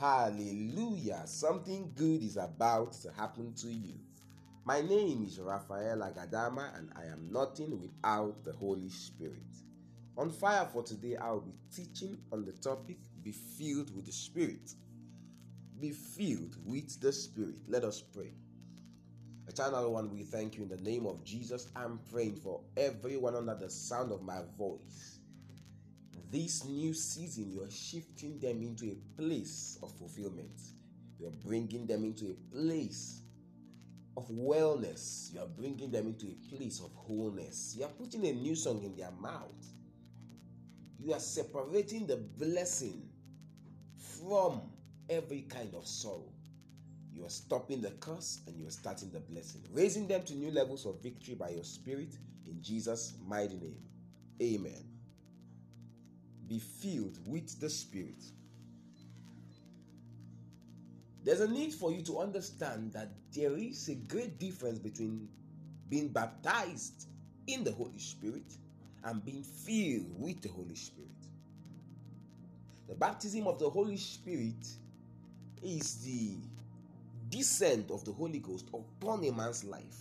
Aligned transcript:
Hallelujah. 0.00 1.20
Something 1.26 1.92
good 1.94 2.22
is 2.22 2.38
about 2.38 2.94
to 3.02 3.12
happen 3.12 3.52
to 3.56 3.68
you. 3.68 3.92
My 4.64 4.80
name 4.80 5.26
is 5.26 5.38
Raphael 5.38 5.98
Agadama 5.98 6.74
and 6.78 6.88
I 6.96 7.04
am 7.04 7.28
nothing 7.30 7.78
without 7.78 8.42
the 8.42 8.52
Holy 8.54 8.88
Spirit. 8.88 9.42
On 10.16 10.30
fire 10.30 10.66
for 10.72 10.82
today, 10.82 11.16
I 11.16 11.32
will 11.32 11.42
be 11.42 11.52
teaching 11.70 12.16
on 12.32 12.46
the 12.46 12.52
topic 12.52 12.96
Be 13.22 13.32
filled 13.32 13.94
with 13.94 14.06
the 14.06 14.12
Spirit. 14.12 14.72
Be 15.78 15.90
filled 15.90 16.56
with 16.64 16.98
the 17.02 17.12
Spirit. 17.12 17.58
Let 17.68 17.84
us 17.84 18.00
pray. 18.00 18.32
Eternal 19.48 19.92
One, 19.92 20.10
we 20.10 20.22
thank 20.22 20.56
you 20.56 20.62
in 20.62 20.70
the 20.70 20.78
name 20.78 21.04
of 21.04 21.22
Jesus. 21.24 21.68
I'm 21.76 22.00
praying 22.10 22.36
for 22.36 22.62
everyone 22.78 23.36
under 23.36 23.54
the 23.54 23.68
sound 23.68 24.12
of 24.12 24.22
my 24.22 24.40
voice 24.56 25.19
this 26.30 26.64
new 26.64 26.94
season, 26.94 27.50
you're 27.50 27.70
shifting 27.70 28.38
them 28.38 28.62
into 28.62 28.86
a 28.86 29.20
place 29.20 29.78
of 29.82 29.92
fulfillment. 29.98 30.60
You're 31.18 31.30
bringing 31.30 31.86
them 31.86 32.04
into 32.04 32.26
a 32.26 32.54
place 32.54 33.22
of 34.16 34.28
wellness. 34.28 35.34
You're 35.34 35.46
bringing 35.46 35.90
them 35.90 36.06
into 36.06 36.26
a 36.26 36.56
place 36.56 36.80
of 36.80 36.92
wholeness. 36.94 37.74
You're 37.76 37.88
putting 37.88 38.26
a 38.26 38.32
new 38.32 38.54
song 38.54 38.82
in 38.84 38.96
their 38.96 39.10
mouth. 39.10 39.66
You 40.98 41.12
are 41.14 41.20
separating 41.20 42.06
the 42.06 42.16
blessing 42.16 43.08
from 43.96 44.62
every 45.08 45.42
kind 45.42 45.74
of 45.74 45.86
sorrow. 45.86 46.32
You 47.12 47.26
are 47.26 47.30
stopping 47.30 47.80
the 47.80 47.90
curse 47.90 48.40
and 48.46 48.56
you 48.56 48.68
are 48.68 48.70
starting 48.72 49.10
the 49.10 49.20
blessing, 49.20 49.62
raising 49.72 50.06
them 50.06 50.22
to 50.24 50.34
new 50.34 50.52
levels 50.52 50.86
of 50.86 51.02
victory 51.02 51.34
by 51.34 51.50
your 51.50 51.64
spirit 51.64 52.16
in 52.46 52.62
Jesus' 52.62 53.14
mighty 53.26 53.56
name. 53.56 53.76
Amen 54.40 54.89
be 56.50 56.58
filled 56.58 57.16
with 57.24 57.60
the 57.60 57.70
Spirit. 57.70 58.22
There's 61.24 61.40
a 61.40 61.48
need 61.48 61.72
for 61.72 61.92
you 61.92 62.02
to 62.02 62.18
understand 62.18 62.92
that 62.92 63.08
there 63.32 63.56
is 63.56 63.88
a 63.88 63.94
great 63.94 64.38
difference 64.40 64.80
between 64.80 65.28
being 65.88 66.08
baptized 66.08 67.06
in 67.46 67.62
the 67.62 67.70
Holy 67.70 67.98
Spirit 67.98 68.56
and 69.04 69.24
being 69.24 69.44
filled 69.44 70.06
with 70.18 70.42
the 70.42 70.48
Holy 70.48 70.74
Spirit. 70.74 71.08
The 72.88 72.96
baptism 72.96 73.46
of 73.46 73.60
the 73.60 73.70
Holy 73.70 73.96
Spirit 73.96 74.66
is 75.62 76.04
the 76.04 76.34
descent 77.28 77.92
of 77.92 78.04
the 78.04 78.12
Holy 78.12 78.40
Ghost 78.40 78.66
upon 78.74 79.24
a 79.24 79.30
man's 79.30 79.62
life. 79.62 79.98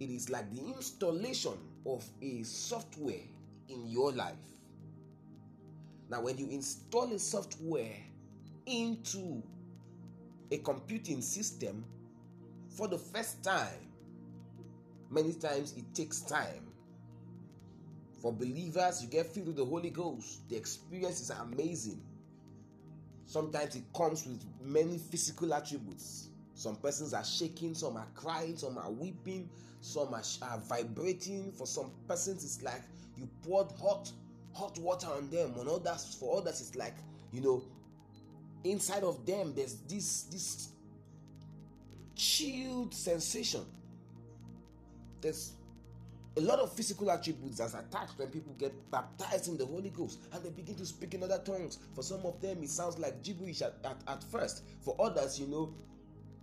It 0.00 0.10
is 0.10 0.28
like 0.28 0.52
the 0.54 0.60
installation 0.60 1.54
of 1.86 2.04
a 2.20 2.42
software 2.42 3.24
in 3.68 3.86
your 3.86 4.12
life. 4.12 4.34
Now, 6.12 6.20
when 6.20 6.36
you 6.36 6.46
install 6.50 7.10
a 7.10 7.18
software 7.18 7.96
into 8.66 9.42
a 10.50 10.58
computing 10.58 11.22
system 11.22 11.86
for 12.68 12.86
the 12.86 12.98
first 12.98 13.42
time, 13.42 13.90
many 15.10 15.32
times 15.32 15.72
it 15.74 15.86
takes 15.94 16.20
time. 16.20 16.66
For 18.20 18.30
believers, 18.30 19.02
you 19.02 19.08
get 19.08 19.24
filled 19.32 19.46
with 19.46 19.56
the 19.56 19.64
Holy 19.64 19.88
Ghost. 19.88 20.46
The 20.50 20.56
experience 20.56 21.18
is 21.22 21.30
amazing. 21.30 22.02
Sometimes 23.24 23.74
it 23.74 23.84
comes 23.96 24.26
with 24.26 24.44
many 24.60 24.98
physical 24.98 25.54
attributes. 25.54 26.28
Some 26.54 26.76
persons 26.76 27.14
are 27.14 27.24
shaking, 27.24 27.72
some 27.74 27.96
are 27.96 28.08
crying, 28.14 28.58
some 28.58 28.76
are 28.76 28.90
weeping, 28.90 29.48
some 29.80 30.12
are, 30.12 30.22
are 30.42 30.58
vibrating. 30.58 31.52
For 31.52 31.66
some 31.66 31.90
persons, 32.06 32.44
it's 32.44 32.62
like 32.62 32.82
you 33.16 33.26
poured 33.42 33.72
hot 33.80 34.12
hot 34.54 34.78
water 34.78 35.08
on 35.08 35.30
them. 35.30 35.54
On 35.58 35.68
others, 35.68 36.16
for 36.18 36.38
others, 36.38 36.60
it's 36.60 36.74
like 36.74 36.94
you 37.32 37.40
know, 37.40 37.62
inside 38.64 39.02
of 39.02 39.24
them, 39.26 39.52
there's 39.54 39.76
this 39.88 40.24
this 40.24 40.68
chilled 42.14 42.94
sensation. 42.94 43.64
There's 45.20 45.52
a 46.36 46.40
lot 46.40 46.58
of 46.58 46.72
physical 46.72 47.10
attributes 47.10 47.58
that's 47.58 47.74
attached 47.74 48.18
when 48.18 48.28
people 48.28 48.54
get 48.58 48.72
baptized 48.90 49.48
in 49.48 49.56
the 49.56 49.66
Holy 49.66 49.90
Ghost 49.90 50.18
and 50.32 50.42
they 50.42 50.50
begin 50.50 50.74
to 50.76 50.86
speak 50.86 51.14
in 51.14 51.22
other 51.22 51.40
tongues. 51.44 51.78
For 51.94 52.02
some 52.02 52.24
of 52.24 52.40
them, 52.40 52.62
it 52.62 52.70
sounds 52.70 52.98
like 52.98 53.22
gibberish 53.22 53.60
at, 53.60 53.74
at, 53.84 53.96
at 54.08 54.24
first. 54.24 54.64
For 54.80 54.96
others, 54.98 55.38
you 55.38 55.46
know, 55.46 55.74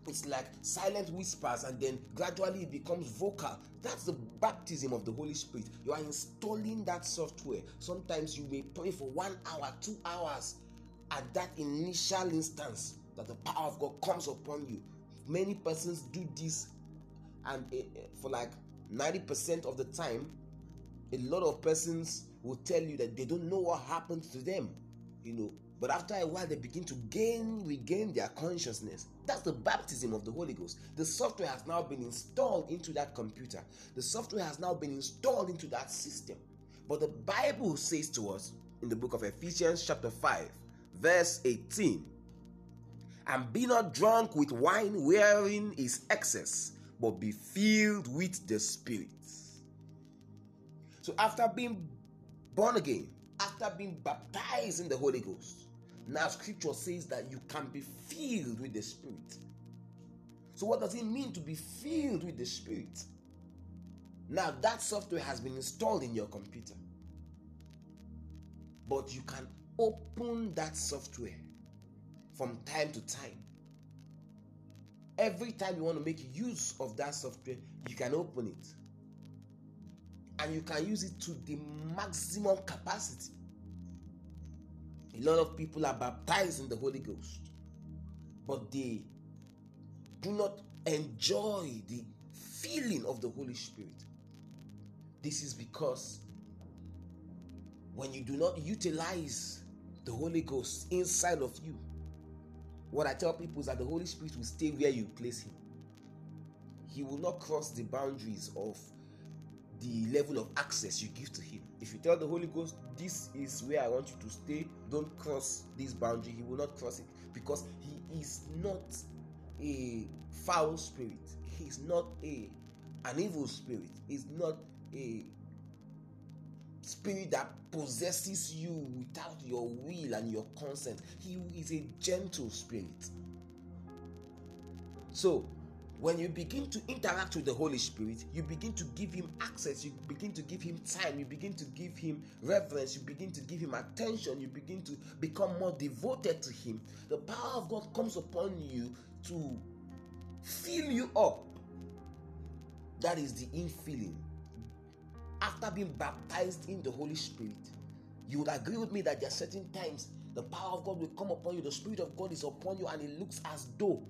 it's 0.08 0.26
like 0.26 0.46
silent 0.62 1.10
whispers 1.12 1.64
and 1.64 1.80
then 1.80 2.00
gradually 2.16 2.64
it 2.64 2.72
becomes 2.72 3.08
vocal. 3.08 3.58
That's 3.82 4.04
the 4.04 4.14
baptism 4.14 4.94
of 4.94 5.06
the 5.06 5.12
holy 5.12 5.34
spirit. 5.34 5.68
You 5.86 5.94
are 5.94 6.00
installing 6.00 6.84
that 6.86 7.06
software. 7.06 7.62
Sometimes 7.80 8.38
you 8.38 8.46
may 8.50 8.62
pray 8.62 8.92
for 8.92 9.10
one 9.10 9.38
hour 9.52 9.74
two 9.82 9.98
hours 10.06 10.56
at 11.12 11.32
that 11.34 11.50
initial 11.58 12.30
instance 12.30 12.96
that 13.18 13.28
the 13.28 13.36
power 13.36 13.68
of 13.68 13.80
god 13.80 13.94
comes 14.04 14.28
upon 14.28 14.66
you. 14.68 14.82
Many 15.28 15.56
persons 15.56 16.02
do 16.02 16.28
this 16.36 16.68
and 17.46 17.66
eh, 17.74 17.84
eh, 17.96 18.00
for 18.22 18.30
like 18.30 18.52
90% 18.94 19.66
of 19.66 19.78
the 19.78 19.86
time 19.86 20.30
a 21.12 21.18
lot 21.18 21.44
of 21.44 21.62
persons 21.62 22.26
will 22.44 22.56
tell 22.58 22.82
you 22.82 22.98
that 22.98 23.16
they 23.16 23.26
don't 23.26 23.44
know 23.50 23.60
what 23.60 23.82
happened 23.82 24.24
to 24.24 24.40
them 24.40 24.70
you 25.24 25.34
know 25.34 25.52
but 25.80 25.92
after 25.92 26.16
a 26.16 26.28
while, 26.28 26.46
they 26.46 26.56
begin 26.56 26.84
to 26.86 26.96
gain, 27.10 27.64
regain 27.66 28.12
their 28.12 28.28
consciousness. 28.30 29.06
That's 29.26 29.42
the 29.42 29.54
baptism 29.54 30.14
of 30.14 30.26
the 30.26 30.32
Holy 30.32 30.54
Ghost. 30.54 30.80
The 30.98 31.06
software 31.06 31.48
has 31.48 31.66
now 31.68 31.82
been 31.82 32.02
installed 32.02 32.70
into 32.70 32.92
that 32.94 33.16
computer, 33.16 33.62
the 33.96 34.02
software 34.02 34.44
has 34.44 34.60
now 34.60 34.74
been 34.74 34.92
installed 34.92 35.50
into 35.50 35.68
that 35.68 35.92
system. 35.92 36.38
But 36.88 37.02
the 37.02 37.08
Bible 37.08 37.78
says 37.78 38.10
to 38.10 38.32
us 38.32 38.54
in 38.82 38.90
the 38.90 38.96
book 38.96 39.14
of 39.14 39.24
Ephesians, 39.24 39.86
chapter 39.86 40.10
5, 40.10 40.50
verse 40.96 41.40
18 41.46 42.04
And 43.28 43.54
be 43.54 43.68
not 43.68 43.94
drunk 43.94 44.36
with 44.36 44.52
wine 44.52 45.04
wherein 45.04 45.74
is 45.78 46.02
excess, 46.10 46.72
but 47.00 47.20
be 47.20 47.32
filled 47.32 48.14
with 48.14 48.48
the 48.48 48.60
Spirit. 48.60 49.08
So 51.02 51.14
after 51.18 51.50
being 51.56 51.88
born 52.56 52.76
again, 52.76 53.08
after 53.40 53.72
being 53.78 53.98
baptized 54.04 54.82
in 54.82 54.90
the 54.90 54.98
Holy 54.98 55.22
Ghost, 55.22 55.69
now, 56.10 56.28
scripture 56.28 56.74
says 56.74 57.06
that 57.08 57.30
you 57.30 57.40
can 57.48 57.68
be 57.68 57.82
filled 57.82 58.60
with 58.60 58.74
the 58.74 58.82
Spirit. 58.82 59.38
So, 60.56 60.66
what 60.66 60.80
does 60.80 60.96
it 60.96 61.06
mean 61.06 61.32
to 61.34 61.40
be 61.40 61.54
filled 61.54 62.24
with 62.24 62.36
the 62.36 62.46
Spirit? 62.46 63.04
Now, 64.28 64.56
that 64.62 64.82
software 64.82 65.22
has 65.22 65.40
been 65.40 65.56
installed 65.56 66.02
in 66.02 66.16
your 66.16 66.26
computer, 66.26 66.74
but 68.88 69.14
you 69.14 69.22
can 69.22 69.48
open 69.78 70.56
that 70.56 70.76
software 70.76 71.38
from 72.36 72.58
time 72.66 72.92
to 72.92 73.06
time. 73.06 73.38
Every 75.20 75.52
time 75.52 75.76
you 75.78 75.84
want 75.84 76.00
to 76.00 76.04
make 76.04 76.36
use 76.36 76.74
of 76.80 76.98
that 76.98 77.14
software, 77.14 77.58
you 77.88 77.96
can 77.96 78.16
open 78.16 78.48
it 78.48 78.68
and 80.40 80.56
you 80.56 80.62
can 80.62 80.88
use 80.88 81.04
it 81.04 81.20
to 81.22 81.32
the 81.46 81.60
maximum 81.96 82.58
capacity. 82.66 83.34
A 85.18 85.22
lot 85.22 85.40
of 85.40 85.58
people 85.58 85.86
are 85.86 85.94
baptized 85.94 86.62
in 86.62 86.70
the 86.70 86.76
Holy 86.76 87.00
Ghost, 87.00 87.50
but 88.48 88.72
they 88.72 89.02
do 90.22 90.32
not 90.32 90.60
enjoy 90.86 91.82
the 91.88 92.04
feeling 92.32 93.06
of 93.06 93.22
the 93.22 93.30
Holy 93.30 93.54
Spirit. 93.54 94.04
This 95.22 95.44
is 95.44 95.54
because 95.54 96.20
when 97.94 98.14
you 98.14 98.22
do 98.22 98.38
not 98.38 98.58
utilize 98.60 99.64
the 100.06 100.12
Holy 100.14 100.42
Ghost 100.42 100.88
inside 100.92 101.42
of 101.42 101.58
you, 101.64 101.78
what 102.92 103.08
I 103.08 103.14
tell 103.14 103.34
people 103.34 103.60
is 103.60 103.68
that 103.68 103.78
the 103.78 103.86
Holy 103.86 104.06
Spirit 104.06 104.36
will 104.38 104.44
stay 104.44 104.70
where 104.72 104.90
you 104.90 105.06
place 105.06 105.42
Him. 105.44 105.52
He 106.88 107.04
will 107.04 107.18
not 107.18 107.40
cross 107.40 107.72
the 107.72 107.84
boundaries 107.84 108.52
of 108.56 108.78
the 109.82 110.08
level 110.12 110.40
of 110.40 110.48
access 110.58 111.02
you 111.02 111.10
give 111.10 111.32
to 111.34 111.42
him. 111.42 111.62
If 111.82 111.94
you 111.94 112.00
tell 112.00 112.18
the 112.18 112.28
Holy 112.28 112.48
Ghost, 112.48 112.76
This 112.98 113.30
is 113.34 113.64
where 113.64 113.82
I 113.82 113.88
want 113.88 114.10
you 114.10 114.16
to 114.22 114.30
stay, 114.30 114.68
don't 114.92 115.18
cross 115.18 115.64
this 115.78 115.94
boundary, 115.94 116.34
he 116.36 116.44
will 116.44 116.58
not 116.58 116.76
cross 116.78 117.00
it 117.00 117.06
because 117.34 117.64
he 117.80 118.20
is 118.20 118.42
not 118.62 118.82
a 119.62 120.08
foul 120.46 120.76
spirit, 120.78 121.32
he's 121.46 121.80
not 121.80 122.06
a 122.24 122.50
an 123.06 123.20
evil 123.20 123.48
spirit, 123.48 123.90
he's 124.08 124.26
not 124.38 124.58
a 124.94 125.24
spirit 126.82 127.32
that 127.32 127.50
possesses 127.72 128.54
you 128.54 128.72
without 128.98 129.38
your 129.46 129.68
will 129.68 130.14
and 130.14 130.32
your 130.32 130.46
consent. 130.58 131.02
He 131.20 131.40
is 131.56 131.72
a 131.72 131.86
gentle 132.00 132.50
spirit. 132.50 133.10
So, 135.12 135.48
when 136.00 136.18
you 136.18 136.30
begin 136.30 136.70
to 136.70 136.82
interact 136.88 137.36
with 137.36 137.46
the 137.46 137.54
Holy 137.54 137.78
Spirit, 137.78 138.24
you 138.34 138.42
begin 138.42 138.72
to 138.74 138.86
give 138.96 139.14
Him 139.14 139.30
access, 139.42 139.84
you 139.84 139.92
begin 140.08 140.32
to 140.34 140.42
give 140.42 140.62
Him 140.62 140.80
time, 140.90 141.20
you 141.20 141.26
begin 141.26 141.54
to 141.56 141.66
give 141.66 141.98
Him 141.98 142.24
reverence, 142.42 142.96
you 142.96 143.02
begin 143.02 143.32
to 143.34 143.42
give 143.42 143.60
Him 143.60 143.74
attention, 143.74 144.40
you 144.40 144.48
begin 144.48 144.82
to 144.84 144.94
become 145.20 145.60
more 145.60 145.76
devoted 145.78 146.42
to 146.42 146.54
Him. 146.54 146.80
The 147.10 147.18
power 147.18 147.56
of 147.56 147.70
God 147.70 147.94
comes 147.94 148.16
upon 148.16 148.58
you 148.58 148.96
to 149.28 149.60
fill 150.42 150.90
you 150.90 151.10
up. 151.18 151.46
That 153.02 153.18
is 153.18 153.34
the 153.34 153.48
infilling. 153.58 154.16
After 155.42 155.70
being 155.72 155.94
baptized 155.94 156.70
in 156.70 156.82
the 156.82 156.92
Holy 156.92 157.16
Spirit, 157.16 157.72
you 158.30 158.40
would 158.40 158.50
agree 158.50 158.78
with 158.78 158.92
me 158.94 159.02
that 159.02 159.20
there 159.20 159.28
are 159.28 159.32
certain 159.32 159.70
times 159.72 160.08
The 160.36 160.44
power 160.44 160.78
of 160.78 160.86
God 160.86 161.00
will 161.00 161.12
come 161.18 161.32
upon 161.32 161.56
you. 161.56 161.62
The 161.62 161.72
Spirit 161.72 162.00
of 162.00 162.16
God 162.16 162.32
is 162.32 162.44
upon 162.44 162.78
you, 162.78 162.88
and 162.88 163.02
it 163.02 163.20
looks 163.20 163.42
as 163.46 163.68
though 163.78 164.02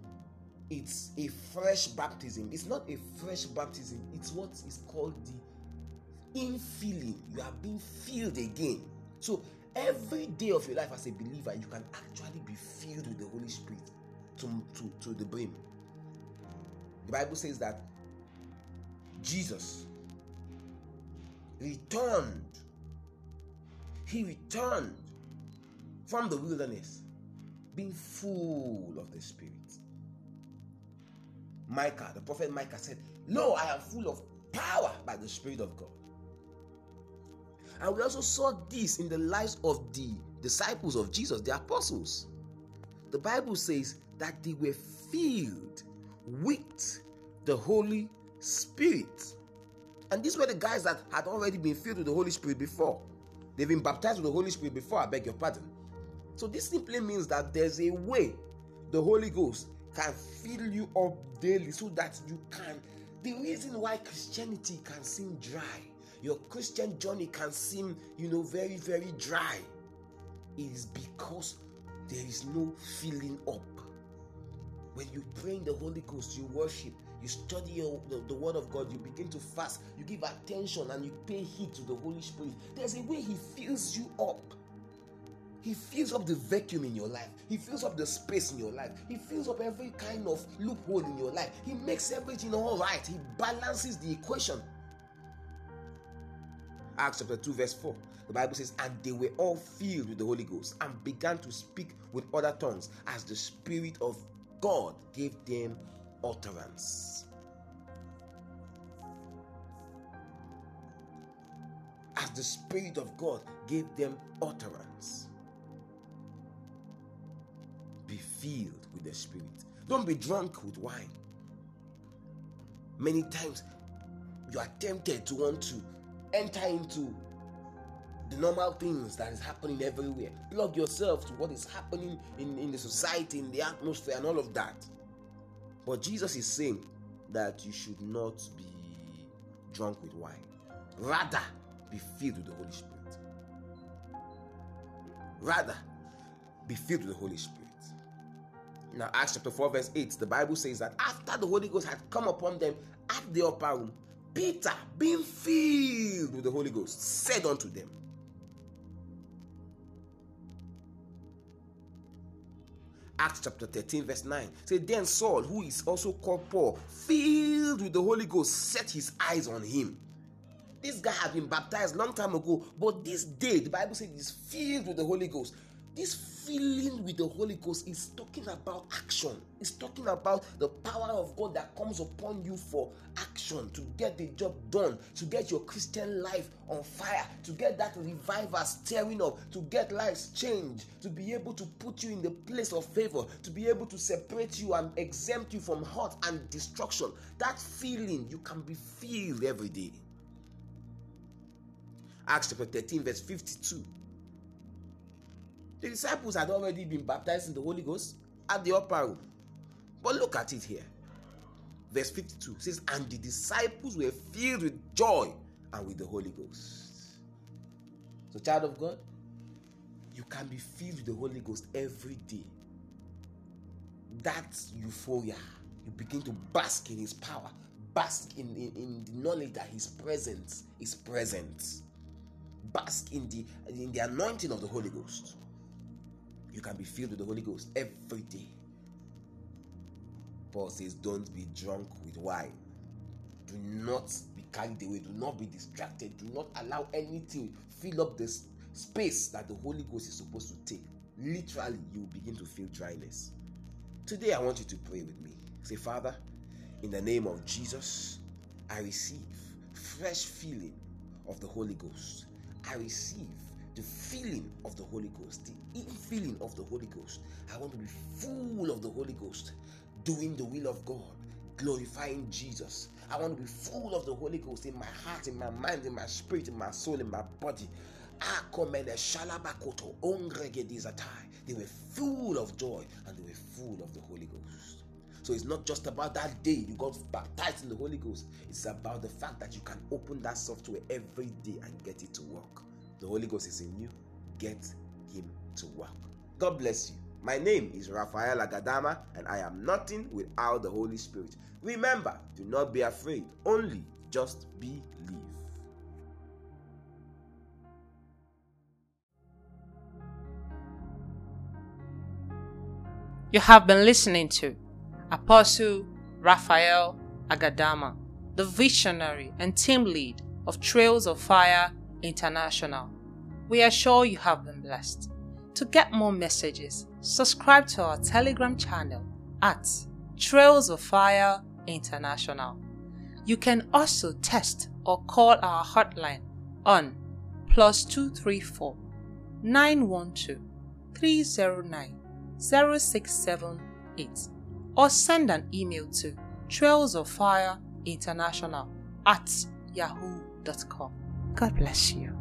it's 0.69 1.11
a 1.17 1.27
fresh 1.27 1.87
baptism. 1.87 2.49
It's 2.51 2.65
not 2.65 2.89
a 2.89 2.97
fresh 3.23 3.45
baptism, 3.45 4.01
it's 4.13 4.31
what 4.31 4.51
is 4.51 4.81
called 4.87 5.15
the 5.25 6.39
infilling. 6.39 7.15
You 7.33 7.41
are 7.41 7.51
being 7.61 7.79
filled 7.79 8.37
again. 8.37 8.81
So 9.19 9.43
every 9.75 10.27
day 10.27 10.51
of 10.51 10.67
your 10.67 10.77
life 10.77 10.91
as 10.93 11.07
a 11.07 11.11
believer, 11.11 11.53
you 11.55 11.67
can 11.67 11.83
actually 11.93 12.41
be 12.45 12.53
filled 12.53 13.07
with 13.07 13.17
the 13.17 13.27
Holy 13.27 13.49
Spirit 13.49 13.91
to, 14.37 14.63
to, 14.75 14.91
to 15.01 15.09
the 15.13 15.25
brim. 15.25 15.53
The 17.07 17.11
Bible 17.11 17.35
says 17.35 17.57
that 17.59 17.81
Jesus 19.21 19.85
returned. 21.59 22.45
He 24.05 24.23
returned 24.23 24.97
from 26.05 26.29
the 26.29 26.37
wilderness 26.37 27.01
being 27.75 27.91
full 27.91 28.95
of 28.97 29.11
the 29.11 29.21
Spirit. 29.21 29.53
Micah, 31.69 32.11
the 32.15 32.21
prophet 32.21 32.51
Micah 32.51 32.79
said, 32.79 32.97
Lo, 33.27 33.53
I 33.53 33.73
am 33.73 33.79
full 33.79 34.09
of 34.09 34.21
power 34.51 34.91
by 35.05 35.15
the 35.15 35.29
Spirit 35.29 35.61
of 35.61 35.77
God. 35.77 35.89
And 37.81 37.95
we 37.95 38.01
also 38.01 38.21
saw 38.21 38.53
this 38.69 38.99
in 38.99 39.07
the 39.07 39.17
lives 39.17 39.57
of 39.63 39.93
the 39.93 40.09
disciples 40.41 40.95
of 40.95 41.11
Jesus, 41.11 41.41
the 41.41 41.55
apostles. 41.55 42.27
The 43.11 43.19
Bible 43.19 43.55
says 43.55 43.95
that 44.17 44.43
they 44.43 44.53
were 44.53 44.73
filled 45.11 45.83
with 46.25 47.01
the 47.45 47.55
Holy 47.55 48.09
Spirit. 48.39 49.33
And 50.11 50.23
these 50.23 50.37
were 50.37 50.47
the 50.47 50.55
guys 50.55 50.83
that 50.83 51.01
had 51.11 51.27
already 51.27 51.57
been 51.57 51.75
filled 51.75 51.97
with 51.97 52.07
the 52.07 52.13
Holy 52.13 52.31
Spirit 52.31 52.57
before. 52.57 52.99
They've 53.55 53.67
been 53.67 53.83
baptized 53.83 54.17
with 54.17 54.25
the 54.25 54.31
Holy 54.31 54.49
Spirit 54.51 54.73
before, 54.73 54.99
I 54.99 55.05
beg 55.05 55.25
your 55.25 55.35
pardon. 55.35 55.63
So 56.35 56.47
this 56.47 56.67
simply 56.67 56.99
means 56.99 57.27
that 57.27 57.53
there's 57.53 57.79
a 57.79 57.91
way 57.91 58.33
the 58.91 59.01
Holy 59.01 59.29
Ghost 59.29 59.67
can 59.95 60.13
fill 60.13 60.67
you 60.67 60.89
up 60.95 61.15
daily 61.39 61.71
so 61.71 61.89
that 61.89 62.19
you 62.27 62.39
can. 62.51 62.79
The 63.23 63.33
reason 63.33 63.79
why 63.79 63.97
Christianity 63.97 64.79
can 64.83 65.03
seem 65.03 65.35
dry, 65.35 65.81
your 66.21 66.37
Christian 66.49 66.97
journey 66.99 67.27
can 67.27 67.51
seem, 67.51 67.97
you 68.17 68.29
know, 68.29 68.41
very, 68.41 68.77
very 68.77 69.13
dry, 69.17 69.57
is 70.57 70.85
because 70.85 71.57
there 72.07 72.25
is 72.25 72.45
no 72.45 72.73
filling 73.01 73.39
up. 73.47 73.61
When 74.93 75.07
you 75.13 75.23
pray 75.41 75.55
in 75.57 75.63
the 75.63 75.73
Holy 75.73 76.01
Ghost, 76.07 76.37
you 76.37 76.45
worship, 76.45 76.93
you 77.21 77.27
study 77.27 77.71
your, 77.71 78.01
the, 78.09 78.21
the, 78.27 78.33
Word 78.33 78.55
of 78.55 78.69
God, 78.69 78.91
you 78.91 78.97
begin 78.97 79.29
to 79.29 79.39
fast, 79.39 79.81
you 79.97 80.03
give 80.03 80.23
attention, 80.23 80.89
and 80.91 81.05
you 81.05 81.11
pay 81.25 81.43
heed 81.43 81.73
to 81.75 81.81
the 81.83 81.95
Holy 81.95 82.21
Spirit. 82.21 82.53
There's 82.75 82.95
a 82.95 83.01
way 83.01 83.21
He 83.21 83.35
fills 83.55 83.97
you 83.97 84.09
up. 84.19 84.53
He 85.61 85.73
fills 85.73 86.13
up 86.13 86.25
the 86.25 86.35
vacuum 86.35 86.85
in 86.85 86.95
your 86.95 87.07
life. 87.07 87.29
He 87.49 87.57
fills 87.57 87.83
up 87.83 87.97
the 87.97 88.05
space 88.05 88.51
in 88.51 88.59
your 88.59 88.71
life. 88.71 88.91
He 89.07 89.17
fills 89.17 89.49
up 89.49 89.59
every 89.59 89.91
kind 89.97 90.25
of 90.27 90.43
loophole 90.59 91.03
in 91.03 91.17
your 91.17 91.31
life. 91.31 91.51
He 91.65 91.73
makes 91.73 92.11
everything 92.11 92.53
all 92.53 92.77
right. 92.77 93.05
He 93.05 93.15
balances 93.37 93.97
the 93.97 94.11
equation. 94.11 94.61
Acts 96.97 97.19
chapter 97.19 97.37
2, 97.37 97.53
verse 97.53 97.73
4. 97.73 97.95
The 98.27 98.33
Bible 98.33 98.55
says, 98.55 98.73
And 98.79 98.93
they 99.03 99.11
were 99.11 99.31
all 99.37 99.55
filled 99.55 100.09
with 100.09 100.19
the 100.19 100.25
Holy 100.25 100.43
Ghost 100.43 100.75
and 100.81 101.03
began 101.03 101.39
to 101.39 101.51
speak 101.51 101.89
with 102.13 102.23
other 102.33 102.55
tongues 102.59 102.89
as 103.07 103.23
the 103.23 103.35
Spirit 103.35 103.97
of 104.01 104.17
God 104.61 104.95
gave 105.13 105.33
them 105.45 105.77
utterance. 106.23 107.25
As 112.17 112.29
the 112.31 112.43
Spirit 112.43 112.97
of 112.97 113.15
God 113.17 113.41
gave 113.67 113.85
them 113.95 114.17
utterance. 114.41 115.27
Filled 118.39 118.87
with 118.93 119.03
the 119.03 119.13
Spirit. 119.13 119.47
Don't 119.87 120.05
be 120.05 120.15
drunk 120.15 120.63
with 120.63 120.77
wine. 120.77 121.09
Many 122.97 123.23
times 123.23 123.63
you 124.51 124.59
are 124.59 124.67
tempted 124.79 125.25
to 125.27 125.35
want 125.35 125.61
to 125.63 125.75
enter 126.33 126.65
into 126.67 127.13
the 128.29 128.37
normal 128.37 128.73
things 128.73 129.15
that 129.15 129.33
is 129.33 129.39
happening 129.39 129.81
everywhere. 129.83 130.29
Plug 130.51 130.75
yourself 130.75 131.25
to 131.27 131.33
what 131.33 131.51
is 131.51 131.65
happening 131.65 132.19
in, 132.37 132.57
in 132.59 132.71
the 132.71 132.77
society, 132.77 133.39
in 133.39 133.51
the 133.51 133.61
atmosphere, 133.61 134.15
and 134.17 134.25
all 134.25 134.37
of 134.37 134.53
that. 134.53 134.85
But 135.85 136.01
Jesus 136.01 136.35
is 136.35 136.45
saying 136.45 136.85
that 137.31 137.65
you 137.65 137.71
should 137.71 137.99
not 138.01 138.37
be 138.57 138.65
drunk 139.73 140.01
with 140.03 140.13
wine. 140.13 140.35
Rather, 140.97 141.41
be 141.91 141.97
filled 142.19 142.37
with 142.37 142.45
the 142.45 142.51
Holy 142.53 142.71
Spirit. 142.71 143.17
Rather, 145.41 145.75
be 146.67 146.75
filled 146.75 147.05
with 147.05 147.13
the 147.13 147.19
Holy 147.19 147.37
Spirit. 147.37 147.58
Now, 148.95 149.09
Acts 149.13 149.33
chapter 149.33 149.51
4, 149.51 149.69
verse 149.69 149.91
8, 149.95 150.11
the 150.19 150.25
Bible 150.25 150.55
says 150.55 150.79
that 150.79 150.95
after 150.99 151.37
the 151.37 151.47
Holy 151.47 151.67
Ghost 151.67 151.87
had 151.87 151.99
come 152.09 152.27
upon 152.27 152.59
them 152.59 152.75
at 153.09 153.33
the 153.33 153.45
upper 153.45 153.77
room, 153.77 153.93
Peter, 154.33 154.71
being 154.97 155.23
filled 155.23 156.35
with 156.35 156.43
the 156.43 156.51
Holy 156.51 156.69
Ghost, 156.69 157.01
said 157.01 157.45
unto 157.45 157.69
them, 157.69 157.89
Acts 163.17 163.41
chapter 163.41 163.65
13, 163.65 164.05
verse 164.05 164.23
9. 164.23 164.47
Say, 164.65 164.77
then 164.77 165.05
Saul, 165.05 165.43
who 165.43 165.63
is 165.63 165.83
also 165.85 166.13
called 166.13 166.49
Paul, 166.49 166.79
filled 166.87 167.81
with 167.81 167.91
the 167.91 168.01
Holy 168.01 168.25
Ghost, 168.25 168.53
set 168.71 168.89
his 168.89 169.11
eyes 169.19 169.47
on 169.47 169.61
him. 169.61 169.97
This 170.81 171.01
guy 171.01 171.11
had 171.11 171.33
been 171.33 171.47
baptized 171.47 171.97
long 171.97 172.13
time 172.13 172.33
ago, 172.33 172.63
but 172.79 173.03
this 173.03 173.25
day, 173.25 173.59
the 173.59 173.69
Bible 173.69 173.93
says 173.93 174.07
he's 174.13 174.31
filled 174.31 174.87
with 174.87 174.97
the 174.97 175.05
Holy 175.05 175.27
Ghost. 175.27 175.53
This 175.95 176.13
filling 176.13 177.03
with 177.03 177.17
the 177.17 177.27
Holy 177.27 177.55
Ghost 177.55 177.87
is 177.87 178.07
talking 178.15 178.47
about 178.47 178.85
action. 178.91 179.35
It's 179.59 179.71
talking 179.71 180.07
about 180.07 180.45
the 180.57 180.69
power 180.69 181.11
of 181.11 181.35
God 181.35 181.53
that 181.55 181.75
comes 181.75 181.99
upon 181.99 182.43
you 182.43 182.55
for 182.55 182.89
action, 183.17 183.69
to 183.71 183.81
get 183.97 184.17
the 184.17 184.27
job 184.27 184.55
done, 184.71 184.97
to 185.15 185.25
get 185.25 185.51
your 185.51 185.59
Christian 185.61 186.23
life 186.23 186.49
on 186.67 186.81
fire, 186.83 187.25
to 187.43 187.51
get 187.51 187.77
that 187.77 187.93
revival 187.97 188.59
stirring 188.59 189.21
up, 189.21 189.37
to 189.51 189.59
get 189.63 189.91
lives 189.91 190.29
changed, 190.29 190.85
to 191.01 191.09
be 191.09 191.33
able 191.33 191.53
to 191.53 191.65
put 191.79 192.01
you 192.01 192.11
in 192.11 192.21
the 192.21 192.31
place 192.31 192.71
of 192.71 192.85
favor, 192.85 193.25
to 193.43 193.51
be 193.51 193.67
able 193.67 193.85
to 193.85 193.97
separate 193.97 194.59
you 194.59 194.73
and 194.73 194.91
exempt 194.97 195.53
you 195.53 195.59
from 195.59 195.83
hurt 195.83 196.15
and 196.27 196.49
destruction. 196.49 197.11
That 197.37 197.59
feeling, 197.59 198.27
you 198.29 198.37
can 198.39 198.61
be 198.61 198.75
filled 198.75 199.43
every 199.43 199.69
day. 199.69 199.91
Acts 202.27 202.49
chapter 202.49 202.65
13, 202.65 203.03
verse 203.03 203.19
52. 203.19 203.83
The 205.81 205.89
disciples 205.89 206.35
had 206.35 206.49
already 206.49 206.83
been 206.83 207.03
baptized 207.03 207.47
in 207.47 207.53
the 207.55 207.61
Holy 207.61 207.81
Ghost 207.81 208.15
at 208.49 208.63
the 208.63 208.75
upper 208.75 209.07
room. 209.07 209.19
But 210.03 210.15
look 210.15 210.35
at 210.35 210.51
it 210.53 210.63
here. 210.63 210.83
Verse 211.91 212.11
52 212.11 212.55
says, 212.59 212.81
And 212.93 213.09
the 213.09 213.17
disciples 213.17 213.97
were 213.97 214.11
filled 214.33 214.63
with 214.63 214.95
joy 214.95 215.31
and 215.73 215.87
with 215.87 215.97
the 215.97 216.05
Holy 216.05 216.31
Ghost. 216.31 217.17
So, 218.31 218.39
child 218.39 218.65
of 218.65 218.77
God, 218.77 218.97
you 220.15 220.23
can 220.29 220.47
be 220.47 220.57
filled 220.57 220.95
with 220.97 221.05
the 221.05 221.13
Holy 221.13 221.39
Ghost 221.39 221.65
every 221.73 222.17
day. 222.27 222.45
That's 224.21 224.73
euphoria. 224.75 225.35
You 225.85 225.91
begin 225.95 226.21
to 226.23 226.31
bask 226.53 226.89
in 226.91 226.97
His 226.97 227.13
power, 227.13 227.49
bask 227.93 228.37
in, 228.37 228.49
in, 228.49 228.71
in 228.75 229.05
the 229.05 229.29
knowledge 229.29 229.53
that 229.53 229.67
His 229.67 229.87
presence 229.87 230.63
is 230.79 230.93
present, 230.93 231.81
bask 232.73 233.13
in 233.13 233.27
the, 233.29 233.45
in 233.69 233.91
the 233.91 233.99
anointing 233.99 234.51
of 234.51 234.61
the 234.61 234.67
Holy 234.67 234.89
Ghost 234.89 235.37
you 236.53 236.61
can 236.61 236.75
be 236.75 236.83
filled 236.83 237.11
with 237.11 237.19
the 237.19 237.25
Holy 237.25 237.41
Ghost 237.41 237.69
every 237.75 238.21
day. 238.23 238.47
Paul 240.51 240.69
says, 240.69 240.93
Don't 240.93 241.33
be 241.35 241.47
drunk 241.55 241.87
with 242.03 242.17
wine. 242.17 242.53
Do 243.47 243.55
not 243.57 244.11
be 244.35 244.43
carried 244.51 244.81
away. 244.83 244.99
Do 244.99 245.09
not 245.13 245.39
be 245.39 245.45
distracted. 245.45 246.15
Do 246.17 246.25
not 246.33 246.47
allow 246.61 246.87
anything 246.93 247.53
fill 247.69 248.01
up 248.01 248.17
the 248.17 248.31
space 248.73 249.27
that 249.29 249.47
the 249.47 249.55
Holy 249.55 249.83
Ghost 249.91 250.07
is 250.07 250.15
supposed 250.15 250.49
to 250.49 250.73
take. 250.73 250.83
Literally, 251.17 251.79
you 251.93 252.07
begin 252.13 252.35
to 252.35 252.45
feel 252.45 252.67
dryness. 252.67 253.31
Today, 254.05 254.33
I 254.33 254.39
want 254.39 254.59
you 254.59 254.65
to 254.65 254.75
pray 254.77 255.01
with 255.01 255.19
me. 255.21 255.31
Say, 255.63 255.75
Father, 255.75 256.15
in 256.83 256.91
the 256.91 257.01
name 257.01 257.27
of 257.27 257.45
Jesus, 257.45 258.19
I 258.69 258.79
receive 258.79 259.19
fresh 259.73 260.25
feeling 260.25 260.73
of 261.27 261.39
the 261.39 261.47
Holy 261.47 261.75
Ghost. 261.75 262.25
I 262.69 262.75
receive 262.75 263.27
the 263.75 263.81
feeling 263.81 264.51
of 264.65 264.75
the 264.75 264.83
Holy 264.83 265.09
Ghost, 265.23 265.45
the 265.45 265.79
infilling 265.79 266.41
of 266.41 266.55
the 266.55 266.63
Holy 266.63 266.87
Ghost. 266.87 267.21
I 267.53 267.57
want 267.57 267.71
to 267.71 267.77
be 267.77 267.87
full 268.15 268.71
of 268.71 268.81
the 268.81 268.89
Holy 268.89 269.13
Ghost, 269.13 269.53
doing 270.03 270.35
the 270.35 270.45
will 270.45 270.67
of 270.67 270.83
God, 270.85 271.15
glorifying 271.57 272.27
Jesus. 272.29 272.89
I 273.11 273.19
want 273.19 273.35
to 273.37 273.41
be 273.41 273.47
full 273.47 273.95
of 273.95 274.05
the 274.05 274.13
Holy 274.13 274.39
Ghost 274.39 274.65
in 274.65 274.77
my 274.77 274.85
heart, 275.05 275.27
in 275.27 275.37
my 275.37 275.49
mind, 275.49 275.85
in 275.85 275.93
my 275.95 276.05
spirit, 276.05 276.47
in 276.47 276.57
my 276.57 276.71
soul, 276.71 276.99
in 276.99 277.09
my 277.09 277.23
body. 277.39 277.69
They 281.47 281.53
were 281.53 281.65
full 281.93 282.37
of 282.37 282.57
joy 282.57 282.83
and 283.07 283.17
they 283.17 283.23
were 283.23 283.29
full 283.55 283.79
of 283.83 283.93
the 283.93 284.01
Holy 284.01 284.27
Ghost. 284.27 284.83
So 285.23 285.33
it's 285.33 285.45
not 285.45 285.65
just 285.65 285.87
about 285.87 286.13
that 286.15 286.41
day 286.43 286.65
you 286.67 286.75
got 286.75 286.97
baptized 287.11 287.63
in 287.63 287.69
the 287.69 287.75
Holy 287.75 287.97
Ghost. 287.97 288.25
It's 288.49 288.65
about 288.65 289.01
the 289.01 289.09
fact 289.09 289.39
that 289.39 289.53
you 289.55 289.61
can 289.61 289.79
open 289.91 290.21
that 290.21 290.37
software 290.37 290.81
every 290.89 291.27
day 291.43 291.55
and 291.63 291.83
get 291.83 292.03
it 292.03 292.13
to 292.15 292.21
work. 292.23 292.63
The 292.99 293.07
Holy 293.07 293.27
Ghost 293.27 293.47
is 293.47 293.61
in 293.61 293.75
you. 293.79 293.89
Get 294.37 294.73
Him 295.13 295.29
to 295.55 295.67
work. 295.67 295.89
God 296.37 296.59
bless 296.59 296.89
you. 296.89 296.95
My 297.21 297.37
name 297.37 297.71
is 297.73 297.89
Raphael 297.89 298.37
Agadama, 298.37 298.99
and 299.15 299.27
I 299.27 299.39
am 299.39 299.65
nothing 299.65 300.07
without 300.11 300.63
the 300.63 300.69
Holy 300.69 300.97
Spirit. 300.97 301.35
Remember, 301.61 302.17
do 302.35 302.45
not 302.45 302.73
be 302.73 302.81
afraid, 302.81 303.25
only 303.45 303.83
just 304.09 304.47
believe. 304.59 304.83
You 313.31 313.39
have 313.39 313.67
been 313.67 313.85
listening 313.85 314.27
to 314.29 314.55
Apostle 315.11 315.85
Raphael 316.19 316.97
Agadama, 317.29 317.95
the 318.35 318.45
visionary 318.45 319.31
and 319.37 319.55
team 319.55 319.83
lead 319.83 320.23
of 320.47 320.59
Trails 320.59 321.05
of 321.05 321.21
Fire 321.21 321.71
International. 322.01 322.89
We 323.47 323.63
are 323.63 323.71
sure 323.71 324.05
you 324.05 324.17
have 324.17 324.45
been 324.45 324.61
blessed. 324.61 325.09
To 325.55 325.65
get 325.65 325.91
more 325.91 326.11
messages, 326.11 326.87
subscribe 327.01 327.67
to 327.67 327.83
our 327.83 327.97
Telegram 327.97 328.55
channel 328.55 329.03
at 329.41 329.67
Trails 330.17 330.69
of 330.69 330.79
Fire 330.79 331.41
International. 331.67 332.57
You 333.25 333.37
can 333.37 333.67
also 333.73 334.13
text 334.21 334.69
or 334.85 335.01
call 335.03 335.37
our 335.41 335.63
hotline 335.63 336.21
on 336.65 336.95
plus 337.49 337.83
234 337.85 338.75
912 339.43 340.39
309 340.95 341.95
0678 342.37 344.27
or 344.77 344.89
send 344.89 345.29
an 345.29 345.47
email 345.53 345.87
to 345.87 346.15
Trails 346.47 346.95
of 346.95 347.09
Fire 347.09 347.57
International 347.85 348.69
at 349.05 349.29
yahoo.com. 349.73 351.08
God 351.39 351.55
bless 351.55 351.93
you. 351.93 352.18